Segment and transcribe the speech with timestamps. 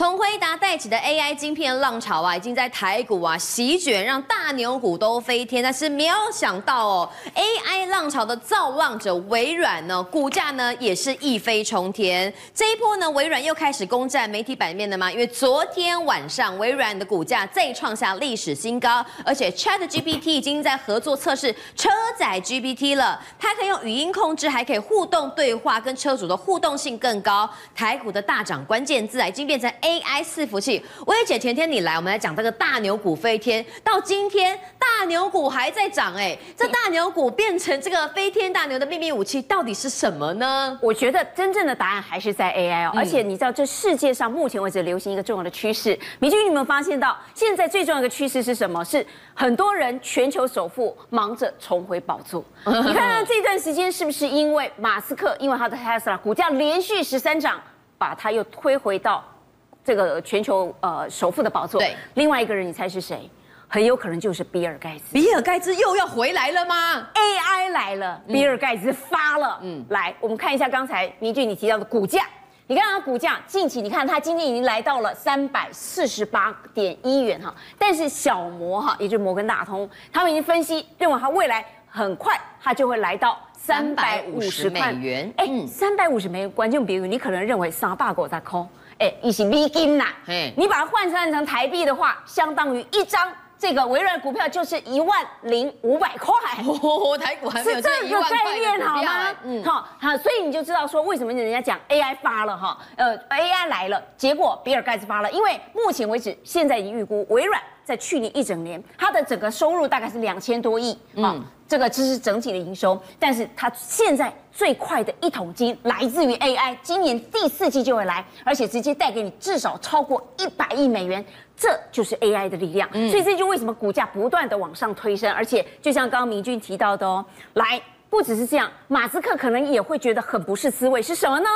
[0.00, 5.62] 从辉达带起的 AI 晶片浪潮啊，已经在台股啊席卷，让大牛股都飞天。
[5.62, 12.32] 但是没有想到哦，AI 浪潮的造浪者微软呢，股价呢也是一飞冲天。
[12.54, 15.12] 这一波呢，微软又开始攻占媒体版面了吗？
[15.12, 23.22] 因为昨天晚上微软的股价再创下历史新高，而且 ChatGPT 已经在合作测试车载 GPT 了。
[23.38, 27.46] 它可以用语音控制，还可以互动对话，跟车主的互动性更高。
[27.74, 40.78] 台股的大涨关键字啊，已经变成 A AI 伺服器，薇姐前天你来，我们来讲这个大牛股飞天，到今天大牛股还在涨，哎，这大牛股变成这个飞天大牛的秘密武器到底是什么呢？
[40.80, 48.84] 我觉得真正的答案还是在 AI 哦，而且你知道这世界上目前为止流行一个重要的趋势，明君你有没有发现到现在最重要的趋势是什么？
[48.84, 49.04] 是
[49.34, 52.44] 很多人全球首富忙着重回宝座。
[52.64, 57.60] 你看看这段时间是不是因为马斯克，因为他的 Tesla 股价连续十三涨，
[57.98, 59.24] 把它又推回到。
[59.84, 63.28] 这个全球呃首富的宝座，对，另外一个人你猜是谁？
[63.72, 65.04] 很有可能就是比尔盖茨。
[65.12, 69.60] 比尔盖茨又要回来了吗？AI 来了，比尔盖茨发了。
[69.62, 72.26] 嗯，来，我们看一下刚才明俊你提到的股价，
[72.66, 85.32] 你看它股价近期，你看它今天已经来到了三百四十八点一元哈，但是小摩哈，也就是摩根大通，他们已经分析认为它未来很快它就会来到三百五十美元。
[85.36, 88.68] 哎，三百五十美元，关键比如，你可能认为三大狗在空。
[89.00, 90.04] 哎，一些美金呐，
[90.56, 96.34] 你把它换算成台币的话，相当于一张这个微软股票就是一万零五百块。
[96.62, 99.34] 哦，台股还没有是这个概念好吗？
[99.42, 107.60] 嗯，好，好，所以你就知道说为什么人家讲 AI 发了哈，呃，AI 来了，结果比尔盖茨发了，因为目前为止现在已经预估微软
[107.90, 111.34] 在去年一整年它的整个收入大概是两千多亿啊。
[111.34, 121.24] 嗯这个只是整体的营收，但是它现在最快的一桶金来自于 AI，今年第四季就会来，而且直接带给你至少超过一百亿美元，
[121.56, 122.88] 这就是 AI 的力量。
[122.92, 127.24] 嗯，所以这就为什么股价不断的往上推升，而且就像刚刚明君提到的哦，
[127.54, 131.48] 来，不只是这样，马斯克可能也会觉得很不是滋味，是什么呢？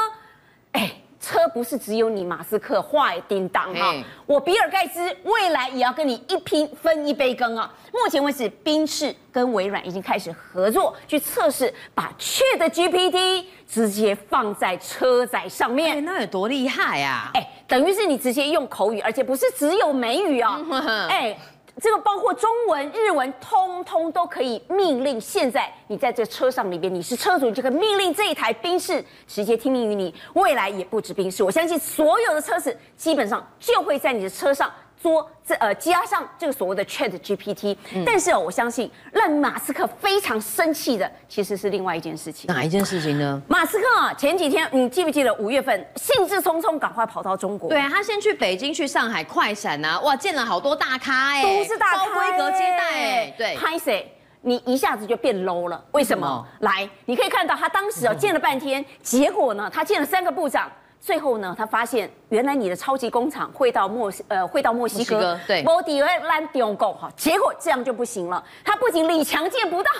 [0.70, 0.92] 哎。
[1.24, 3.94] 车不是只有你马斯克坏叮当哈，
[4.26, 7.72] 我比尔盖茨未来也要跟你一拼分一杯羹啊！
[7.90, 17.30] 目前为止，宾士跟微软已经开始合作去测试，把 ChatGPT 直接放在车载上面，欸、那有多厉害呀？
[17.32, 20.62] 哎，等于是你直接用口语，而且不是只有美语哦，
[21.08, 21.34] 哎。
[21.80, 25.20] 这个包括中文、日文，通通都可以命令。
[25.20, 30.14] 现在你在这车上里边，你是车主，你就可以命令这一台宾士直接听命于你。
[30.34, 34.72] 未来也不止宾士，我相信所有的车子基本上就会在你的车上。
[35.04, 42.46] 说这呃加上这个所谓的 Chat GPT，嗯，但是哦，我相信让马斯克非常生气的其实是另外一件事情。
[42.48, 43.42] 哪一件事情呢？
[43.46, 47.68] 马斯克啊，前几天你记不记得五月份兴致冲冲赶快跑到中国？
[47.68, 54.10] 对啊，他先去北京、去上海快闪啊，哇，见了好多大咖哎，都是大咖，高规格接待哎，对，拍谁？
[54.40, 56.26] 你一下子就变 low 了，为什么？
[56.26, 60.72] 什么来，你可以看到他当时哦见了半天，结果呢，他见了三个部长。
[61.04, 68.42] 最后呢，他发现原来你的超级工厂会到墨西呃会到墨西哥，墨西哥对，莫迪尔兰迪永购哈，结果这样就不行了。
[68.64, 69.90] 他不仅李强见不到，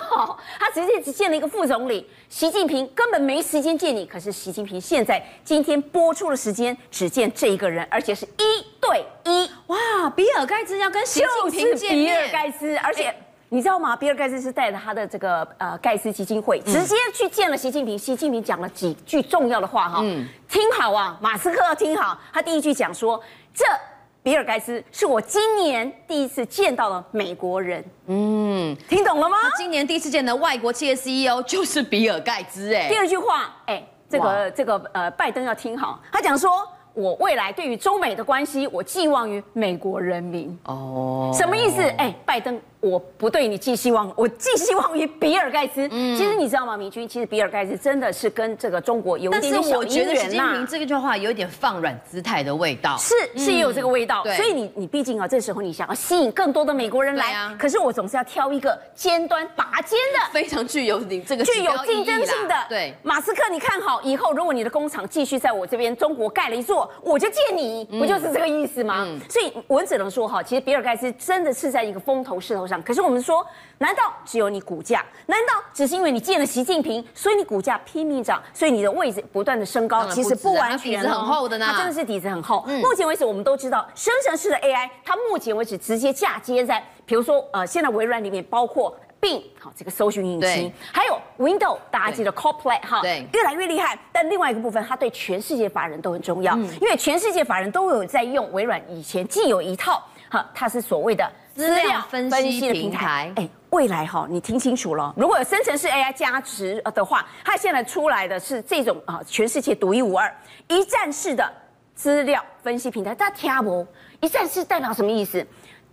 [0.59, 4.03] 他直接只见了一个副总理，习近平根本没时间见你。
[4.03, 9.47] 可是习近平现在今天播出的时间只见这一个人，而且是一对一。
[9.67, 13.13] 哇，比尔盖茨要跟习近平见面，比尔盖茨，而且。
[13.49, 13.95] 你知道吗？
[13.95, 17.97] 比尔盖茨是带着他的这个呃盖茨基金会，直接去见了习近平。
[17.97, 22.17] 习近平讲了几句重要的话哈，嗯，听好啊，马斯克要听好。
[22.33, 23.21] 他第一句讲说，
[23.53, 23.63] 这
[24.23, 27.85] 比尔盖茨是我今年第一次见到的美国人。
[28.07, 29.37] 嗯，听懂了吗？
[29.43, 32.73] 他今年第一次见的外国企业 CEO 就是比尔盖茨。
[32.73, 35.99] 哎，第二句话，哎，这个这个呃，拜登要听好。
[36.11, 40.57] 他讲说，我未来对于中美的关系，我寄望于美国人民。
[40.63, 41.81] 哦，什么意思？
[41.97, 42.59] 哎，拜登。
[42.79, 45.87] 我不对你寄希望，我寄希望于比尔盖茨。
[45.91, 47.07] 嗯，其实你知道吗，明君？
[47.07, 50.21] 其实比尔盖茨真的是跟这个中国有一点点小渊源呐。
[50.21, 54.23] 习近平这个句话有一点放软姿态的味道，是是也有这个味道。
[54.35, 62.55] 所以你你毕竟啊，这时候你想要吸引更多的美国人来，啊、可是我总是要挑一个尖端拔尖的，非常具有你这个具有竞争性的。
[62.69, 69.05] 对，马斯克，你看好以后，如果你的工厂继续在我这边中国盖了一座，我就借你，不就是这个意思吗？
[69.07, 72.74] 嗯、所以我只能说哈，其实比尔盖茨真的是在一个风头势头上。
[72.81, 73.45] 可是我们说，
[73.77, 75.03] 难道只有你股价？
[75.25, 80.07] 难道只是因为你见了习近平，所以你股价拼命涨，所以你的位置不断的升高？
[80.07, 81.65] 其实不完全，底子很厚的呢。
[81.69, 82.63] 它真的是底子很厚。
[82.67, 93.97] 嗯、目前为止，我们都知道，生成式的 AI，它目前为止直接嫁接在，比如说呃，现在微软里面包括 Bing 好这个搜寻引擎，对还有 Windows，大家记得 Copilot 哈，对，越来越厉害。
[94.11, 103.31] 但另外一个部分，它对全世界法人都很重要，嗯、因为全世界法人都有在用微软以前既有一套哈，它是所谓的资料分析平台。
[103.37, 110.31] 哎，未来哈，你听清楚了，如果有生成式 AI 加持的话，它现在出来的是这种啊，全世界独一无二、
[110.67, 111.49] 一站式的
[111.95, 113.15] 资料分析平台。
[113.15, 113.87] 大家听不？
[114.19, 115.45] 一站式代表什么意思？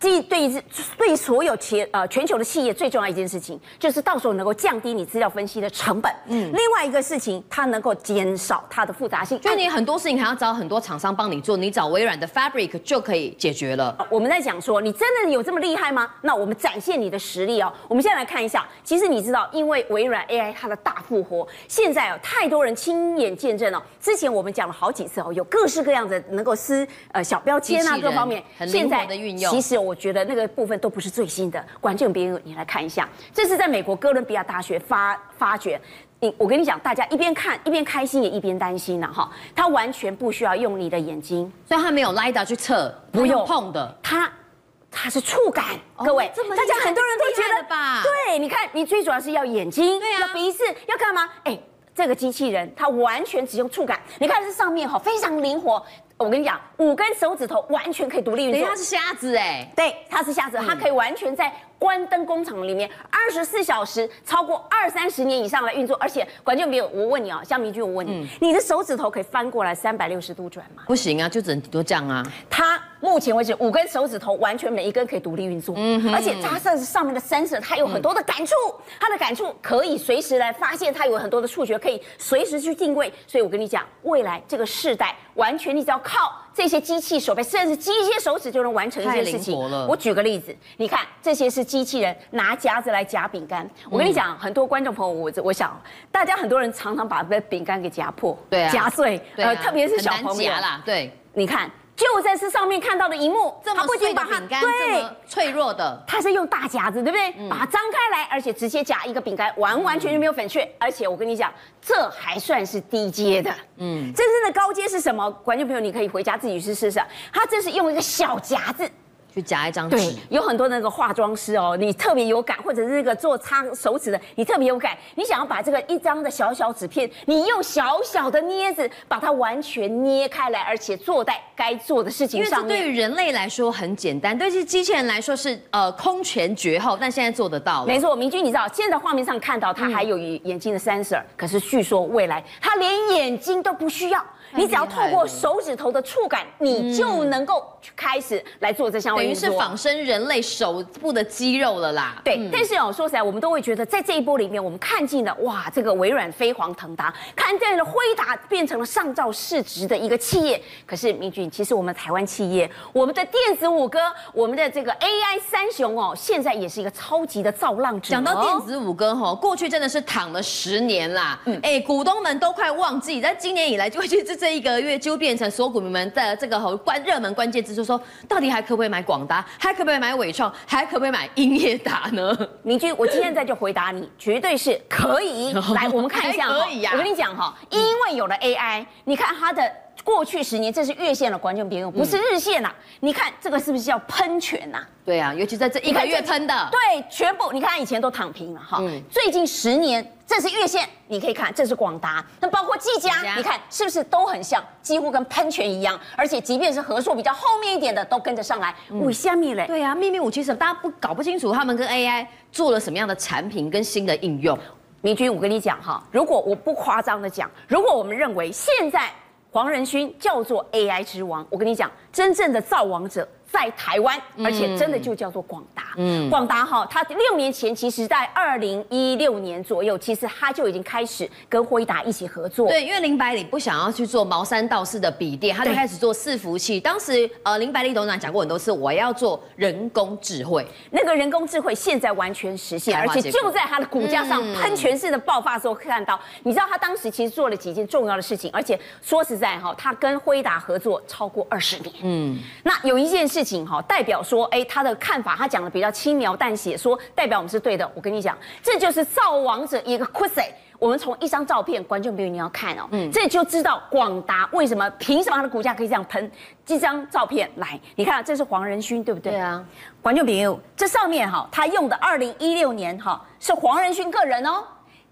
[0.03, 0.63] 这对于
[0.99, 6.13] 对所有企业呃全球的企业最重要一件事情，就是到时候能够降低你资料分析的成本。
[6.27, 9.39] 嗯，另外一个事情，它能够减少它的复杂性。
[9.39, 13.97] 就你很多事情还要找很多厂商帮你做，你找微软的 Fabric 就可以解决了。
[14.11, 16.11] 我们在讲说，你真的有这么厉害吗？
[16.23, 17.73] 那我们展现你的实力哦。
[17.87, 23.81] 我们现在来看一下，其实你知道，因为微软 AI 它的大复活，现在哦太多人亲眼见证了。
[24.01, 29.53] 之前我们讲了好几次哦，有各式各样的能够撕呃小标签啊，各方面很灵活的运用。
[29.53, 29.92] 其实我。
[29.93, 35.79] 我觉得那个部分都不是最新的，观众朋友，你来看一下，这是在美国哥伦比亚大学发发掘。
[36.19, 39.31] 你我跟你讲，大家一边看一边开心，也一边担心了哈。
[39.55, 44.33] 它完全不需要用你的眼睛，所以它没有 LiDAR 去测，不用碰的，它
[44.91, 45.79] 它是触感。
[45.99, 48.03] 各位，大家很多人都觉得吧？
[48.03, 51.29] 对，你看，你最主要是要眼睛，对啊，要鼻子，要干嘛？
[51.45, 51.59] 哎，
[51.95, 55.85] 这个机器人它完全只用触感，你看这上面哈，非常灵活。
[56.23, 58.61] 我跟你讲，五根手指头完全可以独立运作。
[58.61, 65.97] 等一下是瞎子哎，对，他是瞎子，他可以完全在关灯工厂里面二十四小时，超过二三十年以上来运作。
[65.97, 70.85] 而且，关键没有，我问你啊，像明君，我问你，嗯、你的手指头可以翻过来三百六十度转吗？
[70.87, 72.25] 不行啊，就只能多这样啊。
[72.49, 78.55] 他目前为止五根手指头完全每一根可以独立运作，嗯哼，而且它这上面的 sensor，它有很多的感触，
[79.01, 83.13] 它的感触可以随时来发现，它有很多的触觉可以随时去定位。
[83.27, 86.33] 所以我跟你讲，未来这个世代完全你只要靠。
[86.55, 89.59] 这些机器手背，甚至机械手指就能完成一件事情。
[89.89, 93.67] 我举个例子，你看这些是机器人拿夹子来夹饼干。
[93.89, 101.71] 我跟你讲，很多观众朋友，我我想大家很多人常常把这饼干给夹破，对啊，夹碎，呃，特别是小朋友啦，对，你看。
[102.03, 107.33] 就在是上面看到的一幕，这么碎的饼干，对，脆弱的，它是用大夹子，对不对？
[107.39, 110.65] 嗯、把它张开来，而且直接夹一个饼干，完完全全没有粉屑。
[110.65, 113.55] 嗯、而且我跟你讲，这还算是低阶的。
[113.77, 115.31] 嗯，真正的高阶是什么？
[115.31, 117.01] 观众朋友，你可以回家自己去试试。
[117.33, 118.91] 它这是用一个小夹子。
[119.35, 132.69] 去夹一张纸，对，有很多那个化妆师哦，你特别有感，或者是那个做擦手指的，你特别有感，你想要把这个一张的小小纸片，你用小小的镊子把它完全捏开来，而且做在该做的事情上面。
[132.69, 137.87] 因为对于人类来说很简单，对于机器人来说是呃空前绝后，但现在做得到。
[137.87, 144.23] 没错，明君，你知道现在画面上看到它还有眼睛的 sensor，、嗯、可是据说未来它连眼睛都不需要。
[144.55, 152.21] 你只要透过手指头的触感，你就能够开始来做这项等于是仿生人类手部的肌肉了啦。
[152.23, 160.61] 对，嗯、但是哦，说实在，我们都会觉得，在这一波里面，我们看尽了哇，这个微软飞黄腾达，看见了辉达变成了上照市值的一个企业。
[160.85, 163.99] 可是明俊，其实我们台湾企业，我们的电子五哥，
[164.35, 168.11] 我们的这个 AI 三雄哦，现在也是一个超级的造浪者。
[168.11, 174.43] 讲到电子五哥哈，过去真的是躺了十年啦，嗯，哎，股东们都快忘记，在今年以来就会去这。
[174.43, 182.35] 这一个月就变成所有股民们的这个关热门关键字，就是说到底还可不可以买广达，还可不可以买伟创，还可不可以买英业达呢？
[182.63, 185.53] 明君，我今天在就回答你，绝对是可以。
[185.77, 189.71] 来，我们看一下哈，我跟你讲哈，因为有了 AI，你看它的。
[190.05, 192.75] 过去十年，这是月线的观众朋友，不是日线呐、啊。
[192.77, 194.79] 嗯、你看这个是不是叫喷泉呐？
[195.05, 196.69] 对啊，尤其在这一个月喷的。
[196.73, 198.79] 对，全部你看以前都躺平了哈。
[198.81, 206.01] 嗯、最近十年，这是月线，你可以看，这是广达，那包括技嘉，你看是不是都很像，几乎跟喷泉一样？
[206.17, 208.75] 而且即便是合作比较后面一点的，都跟着上来。
[208.93, 209.67] 五下面嘞？
[209.67, 210.57] 对啊，秘密武器什么？
[210.57, 214.59] 大家不搞不清楚他们跟 AI 做了什么样的产品跟新的应用。
[215.03, 219.11] 明君，我跟你讲哈，如果我不夸张的讲，如果我们认为现在。
[219.55, 223.29] 黄仁勋叫做 AI 之王，我跟你讲，真正的造王者。
[223.53, 225.93] 在台湾，而且真的就叫做广达。
[225.99, 232.67] 嗯，广达哈，它六年前，其实在二零一六年左右，其实它就已经开始跟辉达一起合作。
[232.67, 236.81] 对，因为林百里不想要去做毛三道四的笔电，他就开始做伺服器。
[236.81, 240.67] 当时呃，林百里董事长讲过很多次，我要做人工智慧。
[240.91, 246.17] 那个人工智慧现在完全实现，而且就在它的股价上喷泉式的爆发的时候看到。
[246.17, 251.95] 嗯、你知道他当时其实做了几件重要的事情，而且说实在哈，他跟辉达合作超过二十年。
[252.03, 253.42] 嗯，那有一件事。
[253.43, 257.91] 事情哈，代表说，哎，他的看法，他讲的比较轻描淡写，说代表我们是对的。
[257.93, 260.45] 我跟你讲，这就是造王者一个 quiz。
[260.79, 266.31] 我们从一张照片，观众朋友你要看哦，嗯，这就知道广达为什么，凭什么他的股价可以这样喷？
[266.65, 269.33] 这张照片来，你看，这是黄仁勋，对不对？
[269.33, 269.65] 对啊，
[270.01, 274.63] 观众朋友，这上面哈，他用的二零一六年哈是黄仁勋个人哦。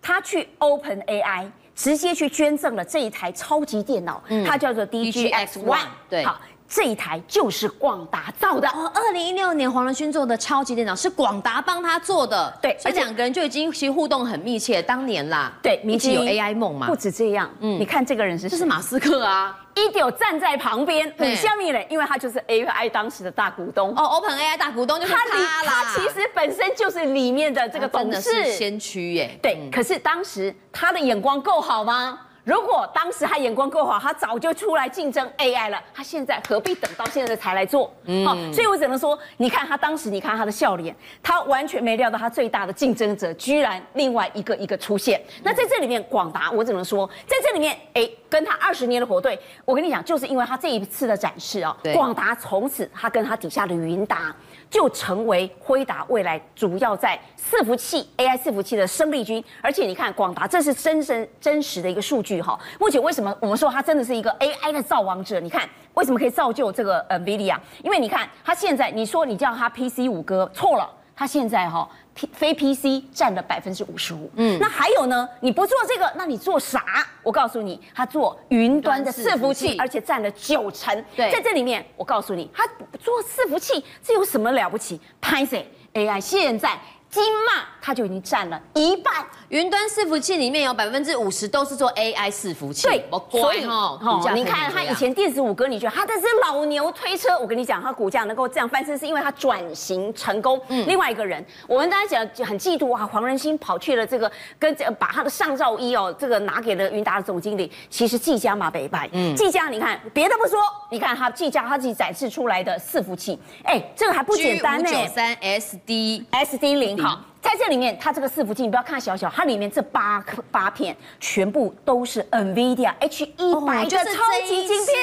[0.00, 5.78] 他去 Open AI 直接去捐赠了这一台超级电脑，嗯、它叫做 DGX One。
[6.08, 6.40] 对，好。
[6.72, 8.90] 这一台就是广达造的哦。
[8.94, 14.80] 二零一六年黄仁勋做的超级电脑是广达帮他做的，对，所以两个人就已经其实互动很密切。
[14.80, 16.86] 当年啦，对，一起有 AI 梦嘛。
[16.86, 18.50] 不止这样，嗯，你看这个人是谁？
[18.50, 25.84] 这是马斯克啊，一丢站在旁边，很像你嘞，因为他就是 AI 当时的大股东哦，Open AI 大股东就是他啦。
[25.84, 29.36] 他其实本身就是里面的这个董事，真的是先驱耶。
[29.42, 32.18] 对，可是当时他的眼光够好吗？
[32.50, 35.80] 如果当时他眼光够好，他早就出来竞争 AI 了。
[35.95, 37.95] 他现在何必等到现在才来做？
[38.07, 40.92] 嗯，好，所以我只能说，你看他当时，你看他的笑脸，
[41.23, 45.23] 他完全没料到他最大的竞争者居然另外一个一个出现。
[45.45, 54.35] 那在这里面，广达，我只能说，在这里面，哎，跟他二十年的火队，我跟你讲，就是因为他这一次的展示哦，广达从此他跟他底下的云达。
[54.69, 62.59] 就成为辉达未来主要在伺服器 AI 伺服器的生力军，而且你看广达，这是真真真实的一个数据哈。
[62.78, 65.40] 目前为什么我们说它真的是一个 AI 的造王者？
[65.40, 67.59] 你看为什么可以造就这个呃 NVIDIA？
[67.82, 70.90] 因为你看它现在，你说你叫它 PC 五哥错了。
[71.14, 71.87] 它现在哈
[72.32, 75.28] 非 PC 占了百分之五十五，嗯，那还有呢？
[75.40, 76.82] 你不做这个，那你做啥？
[77.23, 81.04] 我告诉你，它做云端的伺服器，而且占了九成。
[81.14, 82.66] 对，在这里面，我告诉你，它
[82.99, 84.99] 做伺服器这有什么了不起？
[85.20, 86.78] 拍谁 AI 现在。
[87.10, 89.12] 金嘛，它就已经占了一半。
[89.48, 92.86] 云端伺服器里面有百分之五十都是做 AI 伺服器。
[92.86, 93.98] 对，所以哈，
[94.32, 97.36] 你看它以前电子五哥，你觉得它这是老牛推车？
[97.36, 100.60] 我跟你讲，它股价能够这样翻身，是因为它转型成功。
[100.68, 107.72] 嗯，另外一个人，我们大家讲很嫉妒啊，黄仁勋跑去了这个，跟把他的上照衣哦，这个拿给了云达的总经理。
[107.90, 109.10] 其实技嘉嘛，北拜。
[109.12, 110.60] 嗯，技嘉，你看别的不说，
[110.92, 114.88] 你看他技嘉他自己展示出来的伺服器，哎，这个还不简单呢。
[114.88, 117.00] 九三 SD SD 零。
[117.02, 125.00] 好，在这里面，它这个伺服器，你不要看小小，它里面这八颗八片全部都是 NVIDIA H 一百的超级晶片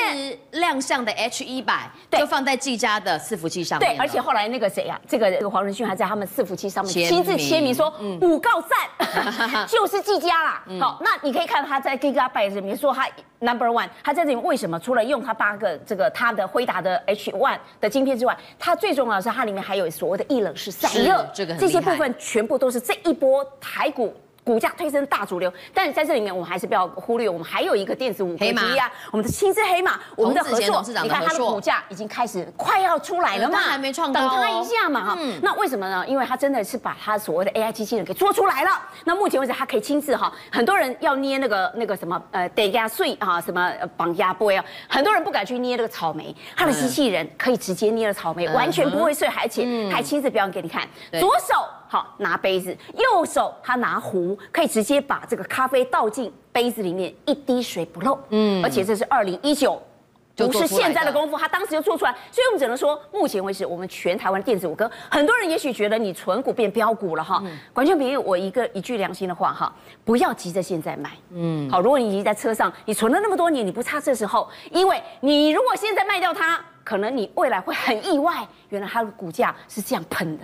[0.67, 3.95] 亮相的 H 一百，就放在技嘉的伺服器上面。
[3.95, 8.77] 对，而且后来那个谁啊，这个这个黄仁勋还在他们伺服器上面亲自签名说五告赞，
[9.65, 10.63] 就是技嘉啦。
[10.77, 13.07] 好，那你可以看到他在 Gigabyte 里面说他
[13.39, 21.25] Number One，他在这里面为什么除了用他八个这个他的辉达的 H One 的晶片之外，它最重要的是它里面还有所谓的液冷式散热。
[21.33, 24.13] 这个这些部分全部都是这一波台股
[24.47, 28.61] 股价推升大主流，但在这里面我们还是不要忽略，我们还有一个电子五黑马。
[28.61, 35.17] 啊，我们的青之黑马，我们的合作，你看它的股价已经开始快要出来了嘛，还没创高，等它一下嘛哈。
[35.41, 36.07] 那为什么呢？
[36.07, 38.69] 因为它真的是把它所谓的 AI 机器人给做出来了。
[39.03, 50.87] 那目前为止，它可以亲自哈，很多人要捏那个那个什么呃得压碎啊，什么绑压波啊，很多人不敢去捏那个草莓，它的机器人可以直接捏了草莓，完全不会碎，而且还亲自表演给你看，
[51.19, 51.65] 左手。
[51.87, 58.19] 好，拿杯子，右手他拿壶，可以直接把这个咖啡倒进杯子里面，一滴水不漏。
[58.29, 59.81] 嗯，而且这是二零一九，
[60.35, 62.11] 不是现在的功夫，他当时就做出来。
[62.31, 67.41] 所以我们只能说，目前为止，我们全台湾电子五哥，很多人也许觉得你存股变标股了哈。
[67.73, 71.11] 观众朋友，我一个一句良心的话哈，不要急着现在买。
[71.31, 80.43] 嗯，好，如果你已经在车上，你存了那么多年，你不差这时候，因为你如果现在卖掉它，可能你未来会很意外，原来它的股价是这样喷的。